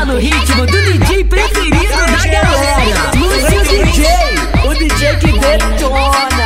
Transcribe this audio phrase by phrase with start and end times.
[0.00, 3.10] Tá no ritmo do DJ preferido da galera.
[3.18, 4.06] Lúcio DJ,
[4.66, 6.40] o DJ que detona.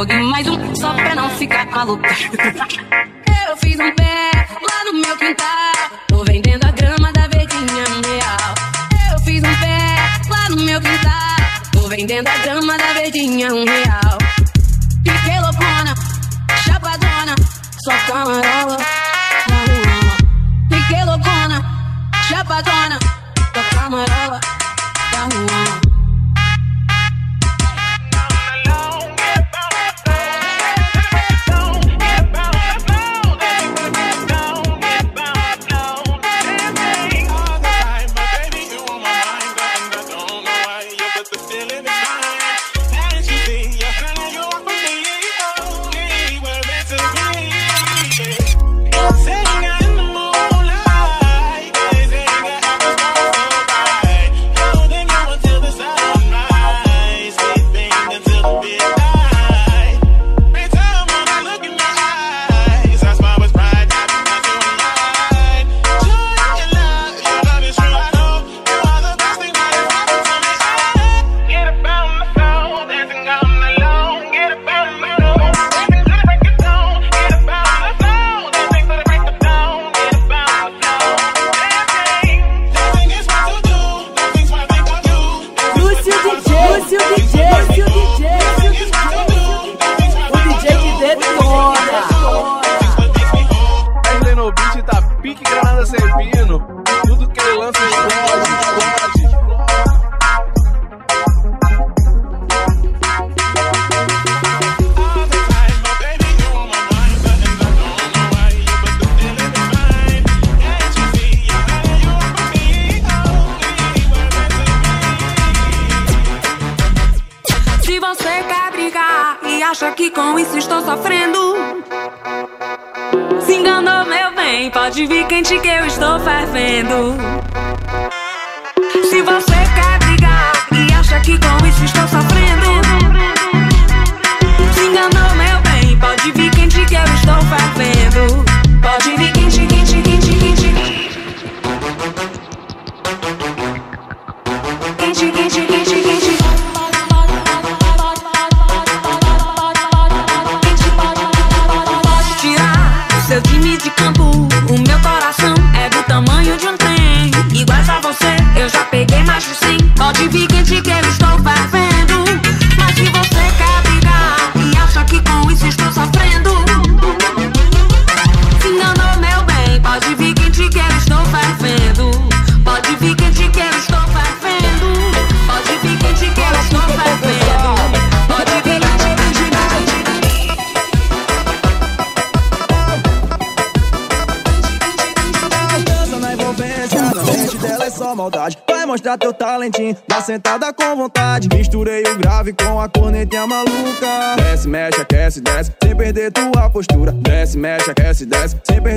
[0.00, 2.08] E mais um só pra não ficar maluca.
[2.08, 4.30] Eu fiz um pé
[4.62, 8.54] lá no meu quintal, tô vendendo a grama da verdinha um real.
[9.12, 11.36] Eu fiz um pé lá no meu quintal,
[11.72, 14.18] tô vendendo a grama da verdinha um real.
[15.04, 15.94] Fiquei loucona,
[16.64, 17.34] chapadona,
[17.84, 18.78] só camarola
[19.48, 20.16] na rua.
[20.70, 21.64] Fiquei loucona,
[22.28, 22.98] chapadona,
[23.52, 24.40] só camarola
[25.12, 25.87] na rua.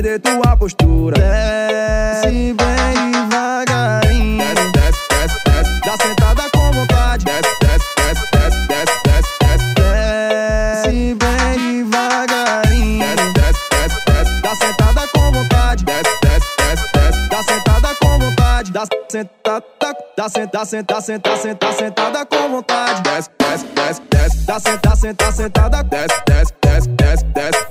[0.02, 1.16] Perder tua postura.
[1.16, 4.38] Desce bem devagarinho.
[4.38, 7.26] Desce, desce, desce, desce, dá sentada com vontade.
[7.26, 9.74] Desce, desce, desce, desce, desce, desce, desce.
[9.76, 13.06] Desce bem devagarinho.
[13.06, 15.86] Desce, desce, desce, desce, dá sentada com vontade.
[15.86, 18.72] Desce, desce, desce, desce, dá sentada com vontade.
[18.72, 19.66] Dá sentada,
[20.18, 23.02] dá sentada, sentada, sentada, sentada, sentada com vontade.
[23.04, 25.84] Desce, desce, desce, desce, dá sentada, sentada, sentada.
[25.84, 27.71] Desce, desce, desce, desce, desce, desce, desce,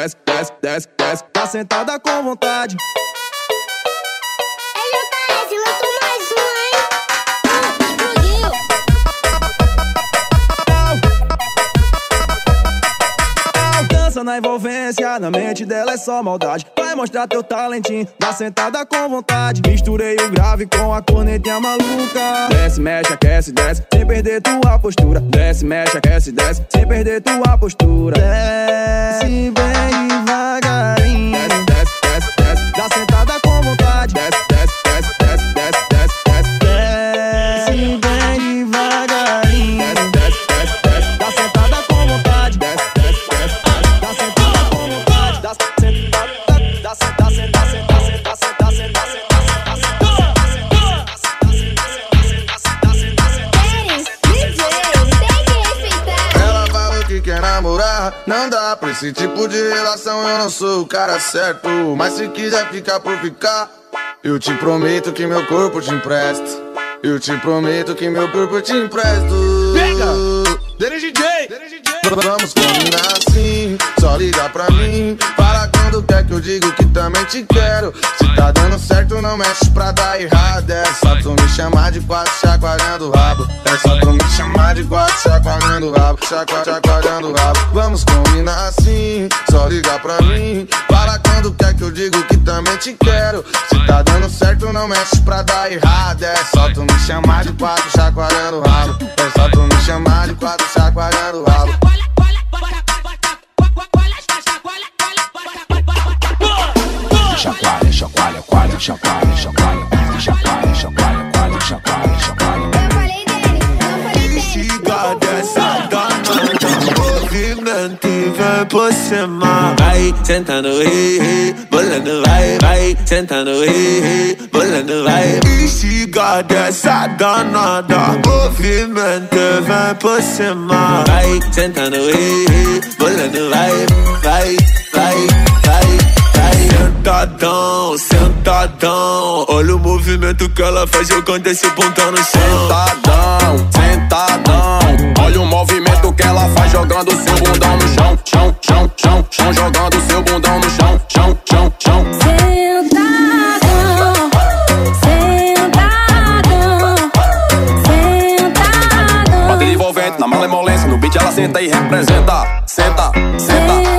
[0.00, 2.76] desce, desce, desce, desce, dá sentada com vontade.
[15.20, 16.66] Na mente dela é só maldade.
[16.76, 19.62] Vai mostrar teu talentinho, dá sentada com vontade.
[19.66, 22.48] Misturei o grave com a cornetinha maluca.
[22.50, 25.20] Desce, mexe, aquece, desce, sem perder tua postura.
[25.20, 28.16] Desce, mexe, aquece, desce, sem perder tua postura.
[28.18, 30.69] Desce bem devagarinho.
[58.90, 60.28] Esse tipo de relação.
[60.28, 63.70] Eu não sou o cara certo, mas se quiser ficar por ficar,
[64.22, 66.70] eu te prometo que meu corpo te empresto.
[67.02, 69.34] Eu te prometo que meu corpo te empresto.
[69.72, 70.06] Pega!
[70.78, 71.69] Dele DJ!
[72.10, 75.16] Vamos combinar assim, só liga pra mim.
[75.36, 77.94] Fala quando quer que eu digo que também te quero.
[78.18, 80.68] Se tá dando certo, não mexe pra dar errado.
[80.70, 83.46] É só tu me chamar de quatro chacoalhando o rabo.
[83.64, 86.18] É só tu me chamar de quatro chacoalhando o rabo.
[86.26, 87.60] Chacua, chacoalhando o rabo.
[87.72, 90.66] Vamos combinar assim, só liga pra mim.
[90.90, 93.44] Fala quando quer que eu digo que também te quero.
[93.68, 96.24] Se tá dando certo, não mexe pra dar errado.
[96.24, 98.98] É só tu me chamar de quatro chacoalhando o rabo.
[99.16, 101.99] É só tu me chamar de quatro chacoalhando o rabo.
[107.40, 109.86] Chacoalha, chacoalha, coalha, chacoalha, chacoalha,
[110.20, 112.70] chacoalha, chacoalha, coalha, chacoalha, chacoalha.
[112.74, 114.40] Eu falei dele, eu falei dele.
[114.40, 119.59] Siga dessa danada Movimento e por cima
[120.24, 125.40] Sentando, ri, ri Bolando, vai, vai Sentando, ri, ri Bolando, vai.
[125.68, 131.04] Siga dessa danada Movimento vem por cima.
[131.06, 133.86] Vai sentando, ri, ri Bolando, vai,
[134.22, 134.56] vai,
[134.94, 135.26] vai,
[135.64, 136.10] vai,
[136.68, 139.46] Sentadão, sentadão.
[139.48, 142.68] Olha o movimento que ela faz jogando esse bundão no chão.
[142.68, 144.80] Sentadão, sentadão.
[145.24, 149.52] Olha o movimento que ela faz jogando seu bundão no chão, chão, chão, chão, chão,
[149.52, 152.04] jogando seu bundão no chão, chão, chão, chão.
[152.20, 153.50] Sentadão,
[155.02, 156.96] sentadão,
[158.44, 159.48] sentadão.
[159.48, 162.46] Bater envolvente na malemolência, no beat ela senta e representa.
[162.66, 163.89] Senta, senta, senta, senta,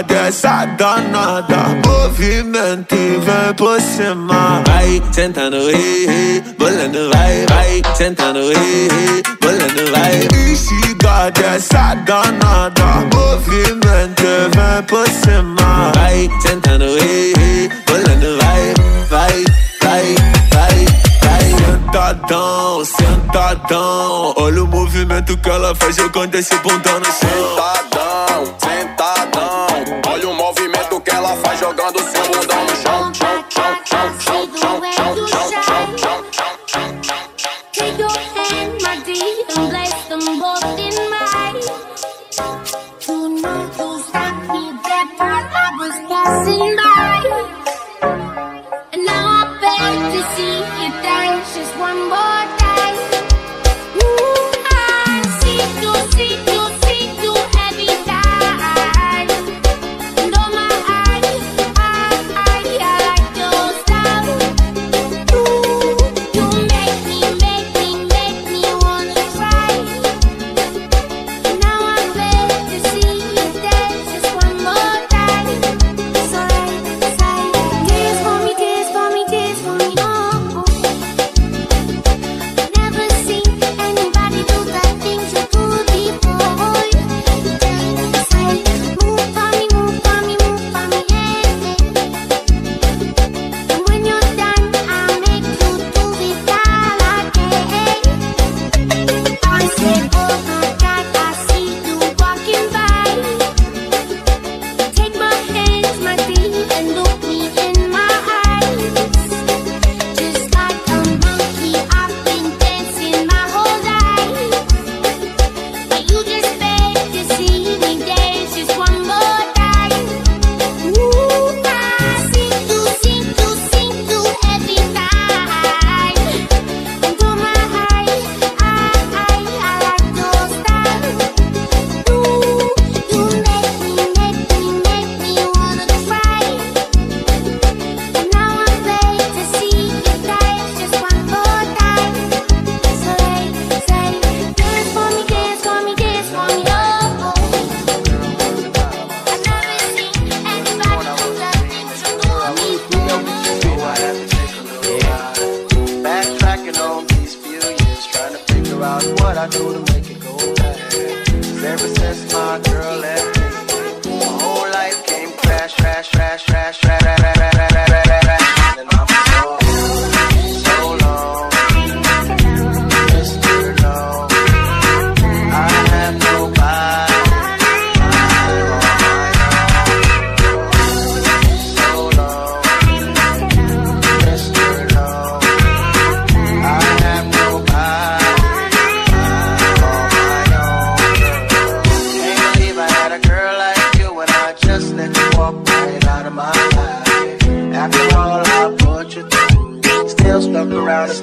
[0.00, 7.82] siga dessa danada Movimento e vem por cima Vai sentando, ri Bolando, vai, vai.
[7.94, 10.28] Sentando, ri Bolando, vai.
[10.34, 18.74] E siga dessa danada Movimento e vem por cima Vai sentando, ri Bolando, vai,
[19.08, 19.44] vai,
[19.82, 20.14] vai,
[20.52, 20.86] vai,
[21.22, 21.50] vai.
[21.58, 27.89] Sentadão, sentadão Olha o movimento que ela faz jogando esse bundão no chão
[28.30, 29.66] Sentadão, sentadão.
[30.08, 34.48] Olha o movimento que ela faz jogando seu bundão no chão, chão, chão, chão, chão,
[34.56, 36.40] chão, chão, chão, chão, chão, chão, chão, chão.
[50.40, 50.49] You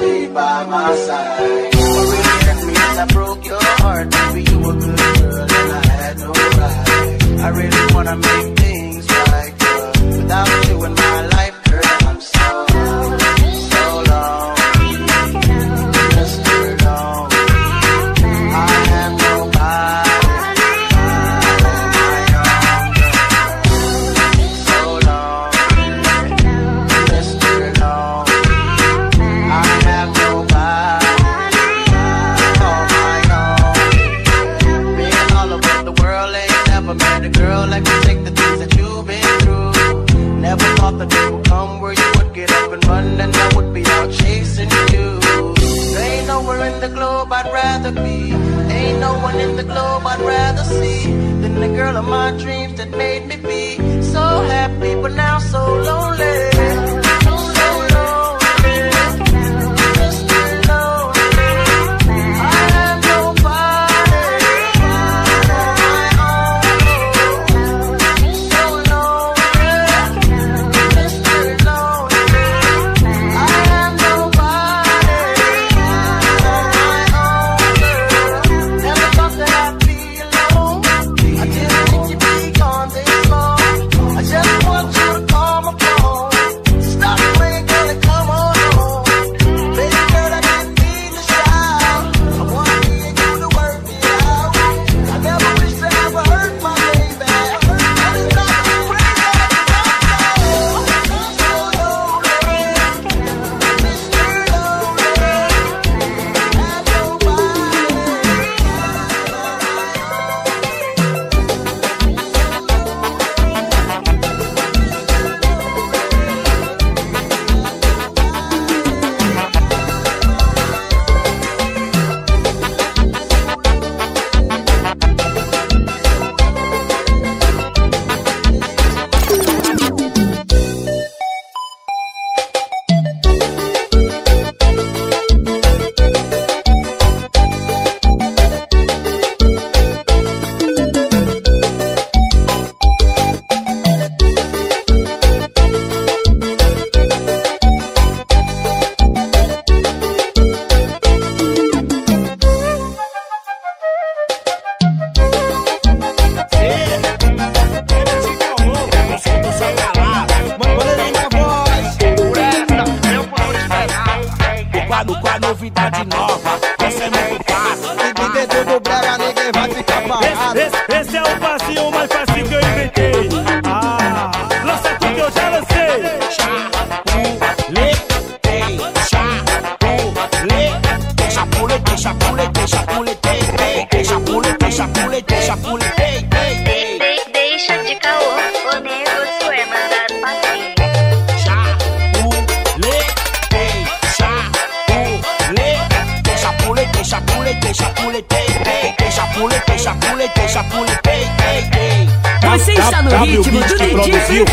[0.08, 1.74] be by my side.
[3.04, 4.10] I broke your heart.
[4.10, 7.42] Baby, you were good girl and I had no right.
[7.46, 9.92] I really wanna make things right, girl.
[10.18, 11.37] Without you in my life.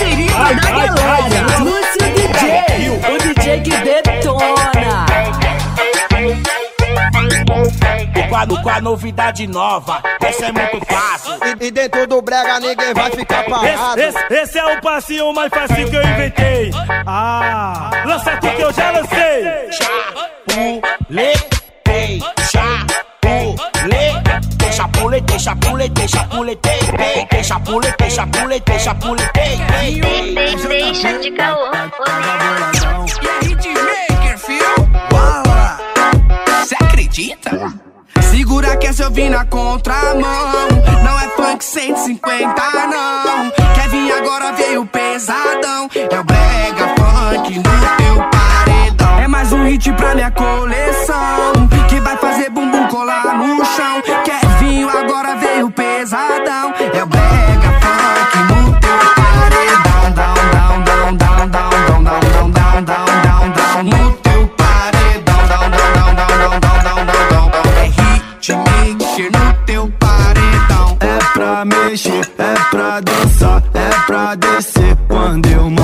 [0.04, 1.46] preferida ai, da ai, galera.
[1.48, 5.06] Ai, Lúcio DJ, o DJ que detona.
[8.46, 11.32] O com a novidade nova, essa é muito fácil.
[11.60, 14.00] E, e, dentro do brega ninguém vai ficar parado.
[14.00, 16.70] Esse, esse, esse é o passinho mais fácil que eu inventei.
[17.06, 19.70] Ah, lança aqui que eu já lancei.
[19.72, 21.63] Chapuleta.
[21.94, 22.18] Ei,
[23.20, 23.56] pule,
[24.58, 26.80] Deixa pule, deixa pule, deixa pule, tei
[27.30, 29.58] Deixa pule, deixa pule, deixa pule, tei
[30.66, 31.70] Deixa de caô,
[32.72, 34.58] deixa a hitmaker, fio?
[36.46, 40.68] deixa pule, deixa Segura que essa eu vim na contramão.
[41.04, 43.50] Não é funk 150 não.
[43.74, 45.88] Quer vir agora veio pesadão.
[45.94, 48.33] É o brega funk no teu
[49.34, 51.52] mais um hit pra minha coleção.
[51.88, 54.00] Que vai fazer bumbum colar no chão.
[54.24, 56.72] Quer vinho, agora veio pesadão.
[56.78, 60.12] É o brega funk no teu paredão.
[60.14, 65.46] Down, down, down, down, down, down, down, down, down, down, down, down No teu paredão.
[65.48, 69.92] Down, down, down, down, down, down, down, down, down, down É hit maker no teu
[69.98, 70.96] paredão.
[71.00, 75.83] É pra mexer, é pra dançar, é pra descer quando eu mando.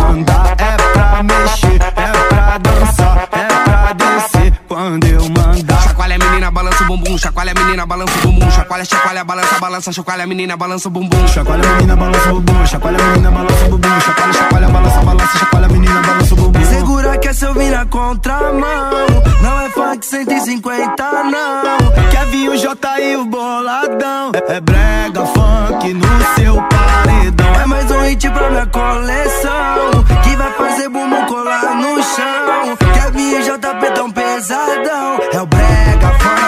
[7.10, 10.88] Bumbum, chacoalha a menina, balança o bumbum, chacoalha, chacoalha, balança, balança, chacoalha a menina, balança
[10.88, 11.28] o bumbum.
[11.28, 15.00] Chacoalha a menina, balança o bumbum, chacoalha a menina, balança o bumbum, chacoalha, chacoalha, balança,
[15.00, 16.64] balança, chacoalha a menina, balança o bumbum.
[16.64, 19.06] Segura que essa eu vim na contramão.
[19.42, 22.10] Não é funk 150, não.
[22.10, 24.32] Quer vir o J e o boladão?
[24.34, 27.54] É, é brega funk no seu paredão.
[27.60, 30.04] É mais um hit pra minha coleção.
[30.22, 32.76] Que vai fazer bumbum colar no chão.
[32.94, 35.18] Quer vir o JP tão pesadão?
[35.32, 36.39] É o brega funk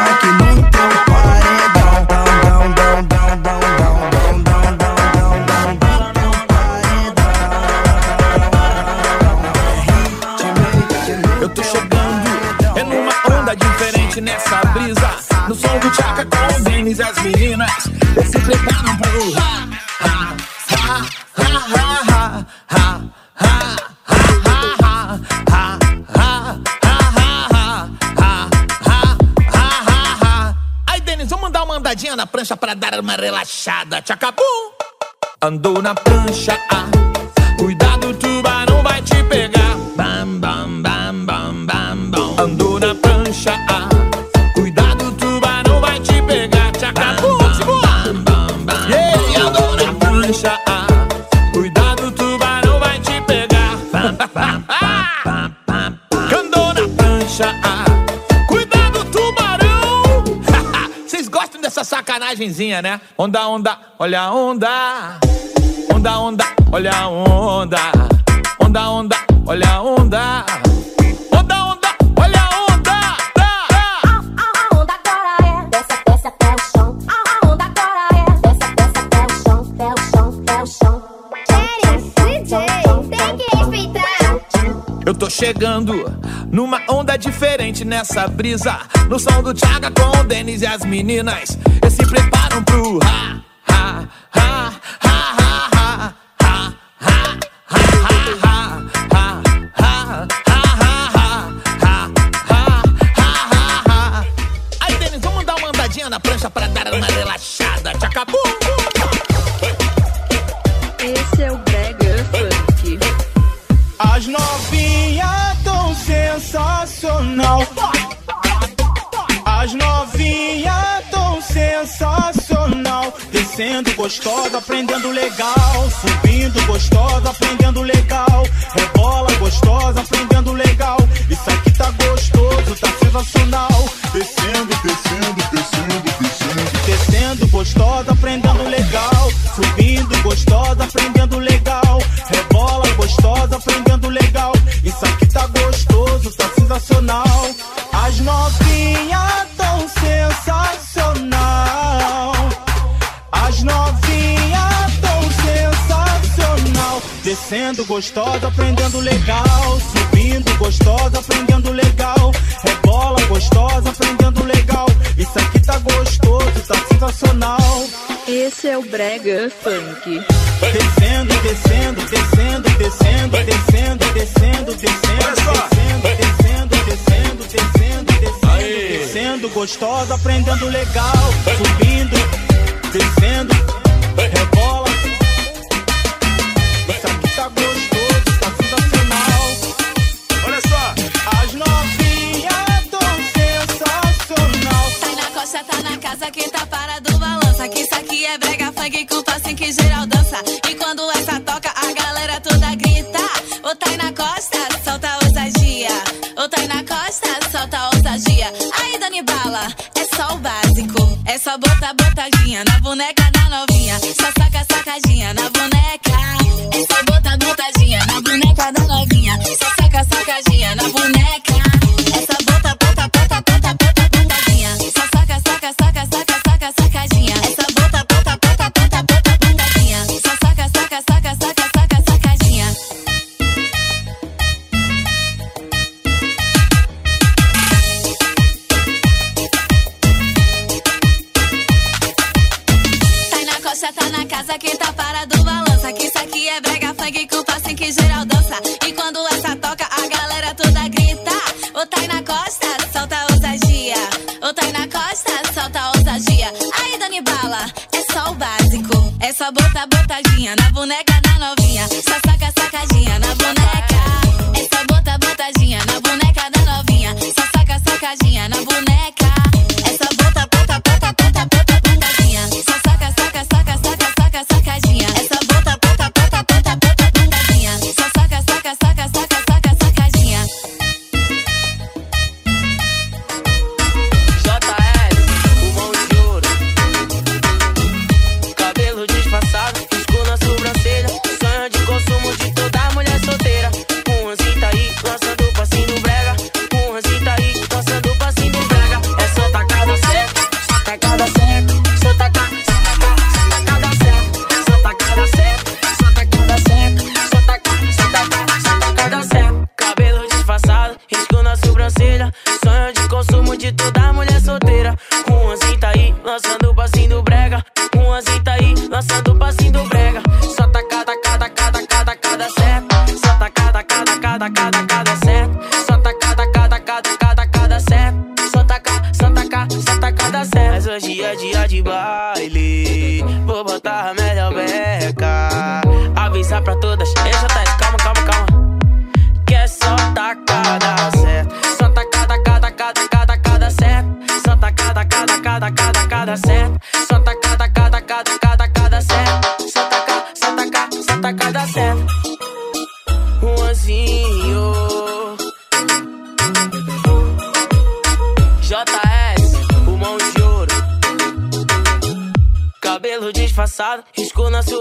[15.52, 17.82] No som do Tchaka com o Denis e as meninas.
[18.24, 19.68] Se preparam pro ha,
[20.00, 20.36] ha,
[20.70, 21.02] ha,
[21.36, 21.52] ha,
[22.08, 24.98] ha, ha, ha, ha,
[25.50, 25.78] ha,
[27.28, 29.18] ha, ha,
[29.52, 30.54] ha, ha.
[30.86, 34.00] Aí, Denis, vamos dar uma andadinha na prancha pra dar uma relaxada.
[34.00, 34.72] Tchacabum!
[35.42, 37.11] Andou na prancha, ah.
[62.80, 63.00] Né?
[63.18, 65.18] Onda, onda, olha a onda.
[65.94, 67.78] Onda, onda, olha a onda.
[68.60, 70.46] Onda, onda, olha a onda.
[71.32, 72.92] Onda, onda, olha a onda.
[74.04, 76.98] A onda agora é desce, desce até o chão.
[77.08, 81.02] A onda agora é desce, desce até o chão, até o chão, até o chão.
[82.24, 82.52] DJ,
[83.10, 84.12] tem que respeitar.
[85.04, 85.92] Eu tô chegando
[86.52, 88.78] numa onda diferente nessa brisa.
[89.08, 91.58] No som do Thiaga com o Denis e as meninas.
[91.82, 93.40] Eles se preparam pro ha,
[124.12, 125.90] gostosa, aprendendo legal.
[125.90, 127.61] Subindo gostosa, aprendendo
[158.02, 159.80] gostosa, aprendendo legal.
[159.80, 162.32] Subindo gostosa, aprendendo legal.
[162.64, 164.86] Rebola gostosa, aprendendo legal.
[165.16, 167.86] Isso aqui tá gostoso, tá sensacional.
[168.26, 170.20] Esse é o Brega Funk.
[170.72, 180.68] Descendo, descendo, descendo, descendo, descendo, descendo, descendo, descendo, descendo, descendo, descendo, descendo, descendo, gostosa, aprendendo
[180.68, 181.11] legal,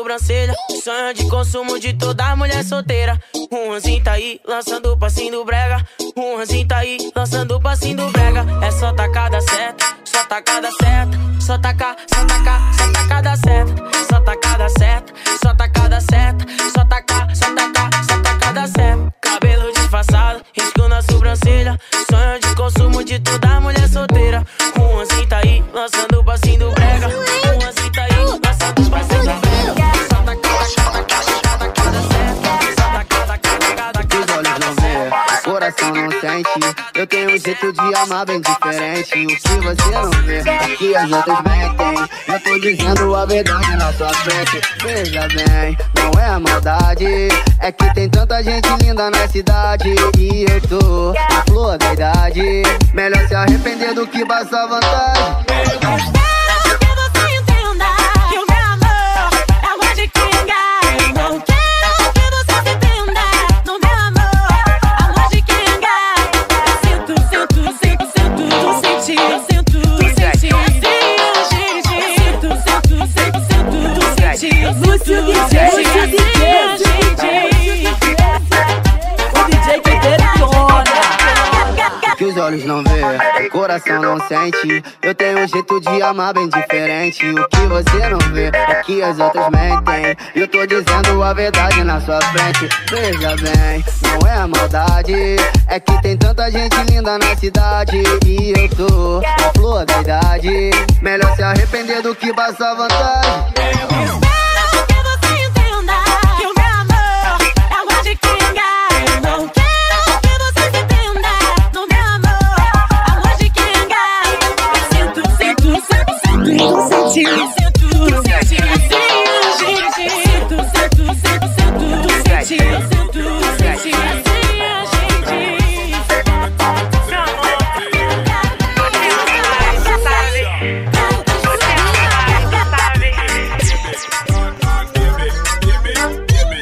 [0.01, 0.55] sobrancelha.
[0.83, 3.19] Sonho de consumo de toda mulher solteira.
[3.51, 5.85] Um ranzinho tá aí, lançando o passinho do brega.
[6.17, 8.45] Um ranzinho tá aí, lançando o passinho do brega.
[8.63, 11.17] É só tacada certa, só tacada certa.
[11.39, 13.75] Só tacar, só tacar, só tacada certa.
[14.09, 16.45] Só tacada certa, só tacada certa.
[16.73, 19.13] Só tacar, só tacar, só tacada certa.
[19.21, 21.77] Cabelo disfarçado, risco na sobrancelha.
[22.09, 23.80] Sonho de consumo de toda mulher
[37.11, 39.25] tenho um jeito de amar bem diferente.
[39.25, 40.43] O que você não vê,
[40.77, 42.09] que as outras mentem.
[42.27, 44.61] Eu tô dizendo a verdade na sua frente.
[44.81, 47.05] Veja bem, não é a maldade.
[47.59, 49.93] É que tem tanta gente linda na cidade.
[50.17, 52.63] E eu tô na flor da idade.
[52.93, 56.30] Melhor se arrepender do que passar vantagem.
[83.61, 84.83] Coração não sente.
[85.03, 87.23] Eu tenho um jeito de amar bem diferente.
[87.29, 90.17] O que você não vê é que as outras mentem.
[90.33, 92.67] Eu tô dizendo a verdade na sua frente.
[92.89, 95.13] Veja bem, não é a maldade.
[95.67, 98.01] É que tem tanta gente linda na cidade.
[98.25, 100.71] E eu tô na flor da idade.
[100.99, 104.20] Melhor se arrepender do que passar vantagem.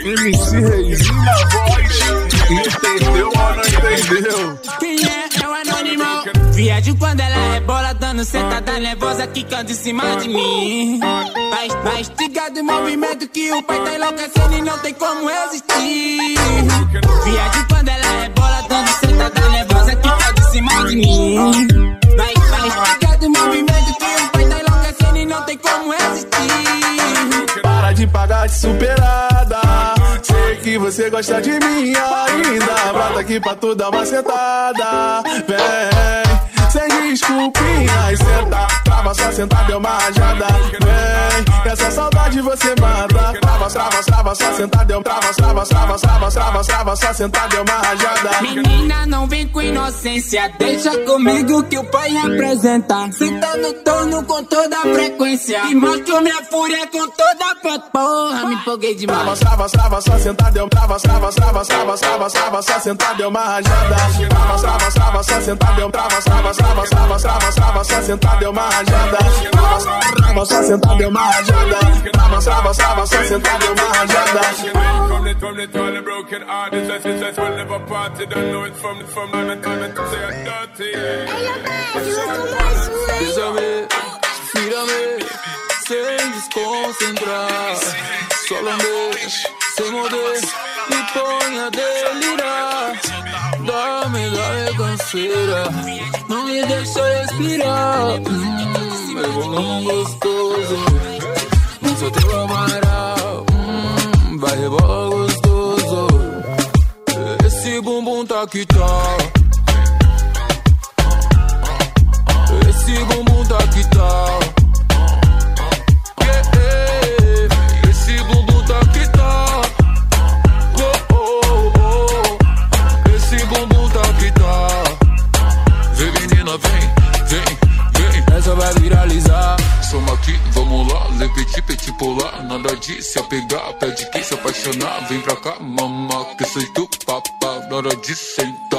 [0.10, 2.00] MC Reizinho na voz.
[2.50, 5.19] Entendeu ou não entendeu?
[8.20, 11.00] Rebola, dando sentada nervosa, quicando em cima de mim.
[11.00, 16.36] Vai, vai instigado em movimento que o pai tá enlouquecendo e não tem como resistir.
[17.24, 21.88] Viagem quando ela rebola, dando sentada nervosa, quicando em cima de mim.
[22.18, 27.62] Vai, vai instigado em movimento que o pai tá enlouquecendo e não tem como resistir.
[27.62, 29.62] Para de pagar de superada.
[30.24, 32.94] Sei que você gosta de mim ainda.
[32.94, 35.24] Brota aqui pra tu dar uma sentada.
[35.48, 38.68] Vem, sem desculpinhas, senta.
[38.84, 40.48] Trava só sentada, deu uma rajada.
[40.72, 43.40] Vem, essa saudade vontade você mata.
[43.42, 47.62] Trava, trava, trava, só sentada, eu trava, trava, trava, trava, trava, trava, só sentada, é
[47.62, 48.42] uma rajada.
[48.42, 50.52] Menina, não vem com inocência.
[50.60, 53.12] Deixa comigo que o pai representa.
[53.12, 55.66] Senta no torno com toda a frequência.
[55.66, 57.80] E mostro minha fúria com toda a.
[57.92, 59.40] Porra, me empolguei demais.
[59.40, 63.42] Trava, trava, só sentada, eu trava, trava, trava, trava, trava, trava, só sentada, é uma
[63.42, 63.96] rajada.
[64.30, 68.50] Trava, trava, trava, só sentada, eu trava, trava, trava, trava, trava, trava, só sentada, é
[68.50, 69.18] uma rajada.
[69.52, 71.76] Trava, trava, só sentada, é uma rajada.
[72.12, 74.40] Trava, trava, trava, só sentada, é uma rajada.
[75.08, 78.64] From the, from the toilet broken hearted Let's, let's, let's we'll never party Don't know
[78.64, 80.94] it from, from man and time to say I'm dirty
[83.20, 83.88] Bésame,
[84.56, 85.20] mírame,
[85.88, 87.76] sem desconcentrar
[88.48, 90.42] Solamente, sem morder,
[90.90, 95.64] me põe a delirar Dá-me, dá-me canseira,
[96.28, 98.08] não me deixa respirar.
[98.28, 100.78] Hum, É bom gostoso,
[101.82, 103.46] não sou teu amaral.
[103.54, 106.08] Hum, Vai rebola gostoso,
[107.46, 109.18] esse bumbum tá que tá
[112.70, 114.40] Esse bumbum tá que tá
[129.90, 135.08] Soma aqui, vamos lá Lepeti, peti, pular Nada de se apegar Pede que se apaixonar
[135.10, 138.79] Vem pra cá, mamá Que sou tu, papá Nada de sentar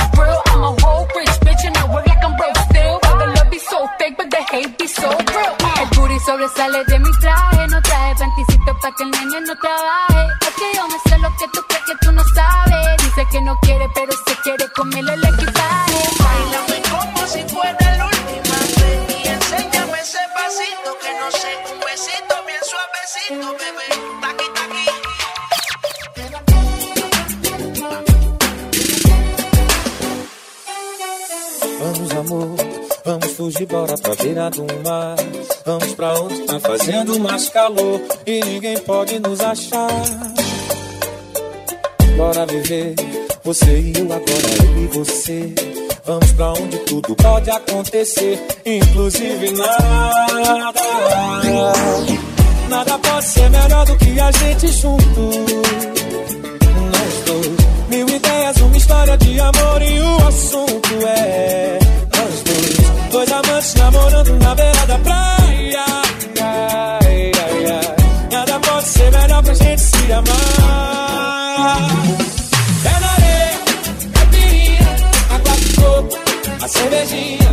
[4.53, 4.67] El
[5.95, 10.27] booty sobresale de mi traje, no traje panticito pa' que el nene no trabaje.
[10.41, 12.97] Es que yo me sé lo que tú crees que tú no sabes.
[13.03, 15.93] Dice que no quiere, pero se quiere comerle el equipaje.
[16.19, 21.79] Bailame como si fuera la última vez y enséñame ese pasito que no sé, un
[21.79, 23.57] besito bien suavecito,
[33.41, 35.15] fugir, bora pra beira do mar.
[35.65, 39.89] Vamos pra onde tá fazendo mais calor e ninguém pode nos achar.
[42.15, 42.93] Bora viver,
[43.43, 45.55] você e eu agora, eu e você.
[46.05, 50.73] Vamos pra onde tudo pode acontecer, inclusive nada.
[52.69, 55.21] Nada pode ser melhor do que a gente junto.
[56.91, 61.80] Nós dois, mil ideias, uma história de amor e o assunto é
[63.59, 65.85] namorando na beira da praia.
[66.41, 67.95] Ai, ai, ai.
[68.31, 70.27] Nada pode ser melhor pra gente se amar.
[72.83, 73.59] Pé na areia,
[74.13, 74.89] caipirinha,
[75.35, 76.17] água de coco,
[76.63, 77.51] a cervejinha.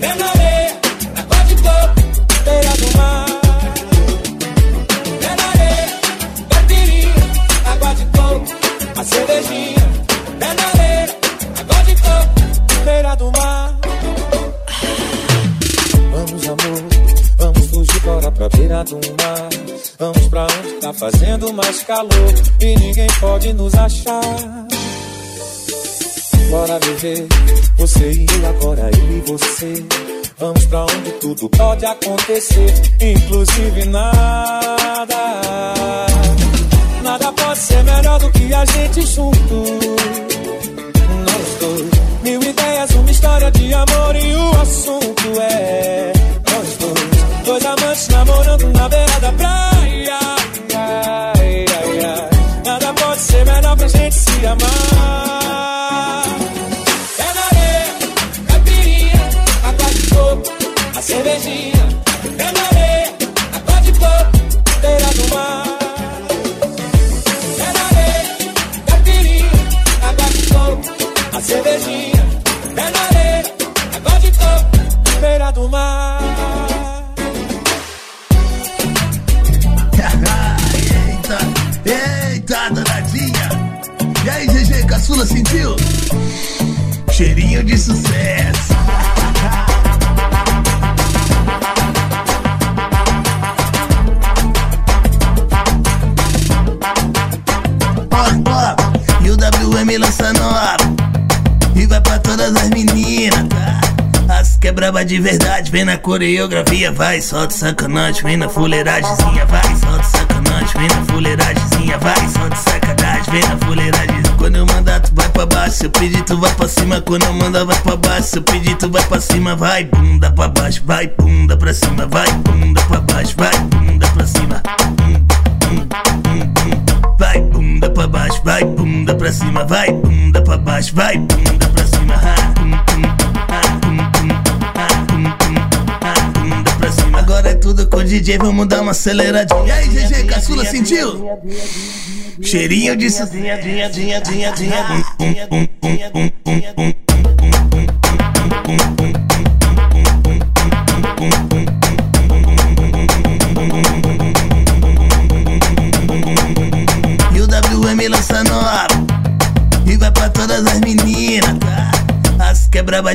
[0.00, 0.76] Pé na areia,
[1.16, 2.00] água de coco,
[2.44, 3.26] beira do mar.
[5.20, 5.88] Pé na areia,
[6.50, 7.14] caipirinha,
[7.72, 9.77] água de coco, a cervejinha.
[18.84, 19.48] Mar.
[19.98, 24.66] Vamos pra onde tá fazendo mais calor e ninguém pode nos achar.
[26.50, 27.26] Bora viver,
[27.76, 29.84] você e eu agora, e você.
[30.38, 35.16] Vamos pra onde tudo pode acontecer, inclusive nada.
[37.02, 39.54] Nada pode ser melhor do que a gente junto.
[41.24, 41.90] Nós dois,
[42.22, 45.07] mil ideias, uma história de amor e o assunto
[48.66, 50.18] na beira da praia.
[50.74, 52.62] Ai, ai, ai.
[52.64, 54.97] Nada pode ser melhor pra gente se amar.
[85.08, 85.74] Caçula sentiu?
[87.10, 88.74] Cheirinho de sucesso.
[98.12, 100.76] Ó, e o WM lança nova.
[101.74, 104.38] E vai pra todas as meninas, tá?
[104.38, 109.74] As que é de verdade, vem na coreografia, vai, solta sacanagem, vem na fuleiragemzinha, vai,
[109.74, 114.17] solta sacanagem, vem na fuleiragemzinha, vai, solta sacanagem, vem na fuleiragem.
[115.38, 117.00] Pra baixo, eu pedir, tu vai pra cima.
[117.00, 120.48] Quando eu mandar, vai pra baixo, eu pedir, tu vai pra cima, vai, bunda pra
[120.48, 124.62] baixo, vai, bunda pra cima, vai, bunda pra baixo, vai, bunda pra cima.
[127.18, 131.86] Vai, bunda pra baixo, vai, bunda pra cima, vai, bunda pra baixo, vai, bunda pra
[131.86, 133.47] cima.
[137.28, 139.62] Agora é tudo com o DJ, vamos dar uma aceleradinha.
[139.66, 141.28] E aí, GG, caçula, sentiu?
[142.40, 143.10] Cheirinho de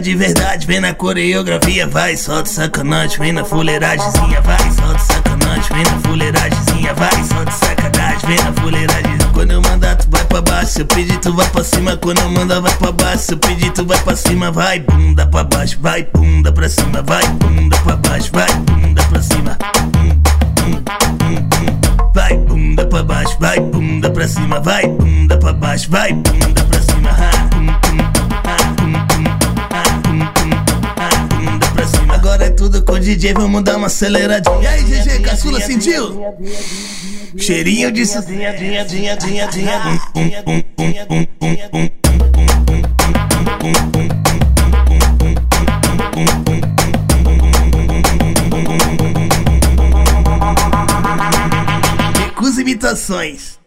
[0.01, 5.83] De verdade, vem na coreografia, vai, solta sacanagem, vem na fuleiragemzinha, vai, solta sacanagem, vem
[5.83, 9.17] na fuleiragemzinha, vai, solta sacanagem, vem na fuleiragem.
[9.31, 11.95] Quando eu mandar, tu vai pra baixo, eu pedir, tu vai pra cima.
[11.95, 15.43] Quando eu mandar, vai pra baixo, eu pedir, tu vai pra cima, vai, bunda pra
[15.45, 19.57] baixo, vai, bunda pra cima, vai, bunda pra baixo, vai, bunda pra cima.
[22.13, 26.81] Vai, bunda pra baixo, vai, bunda pra cima, vai, bunda pra baixo, vai, bunda pra
[26.81, 27.32] cima.
[32.63, 34.61] Tudo com o DJ, vamos dar uma aceleradinha.
[34.61, 36.23] E aí, GG, caçula, sentiu?
[37.37, 39.79] Cheirinho de sucinha, dinha, dinha, dinha, dinha.
[39.85, 41.89] Hum, hum, hum, hum, hum, hum, hum.
[52.17, 53.62] Recus imitações.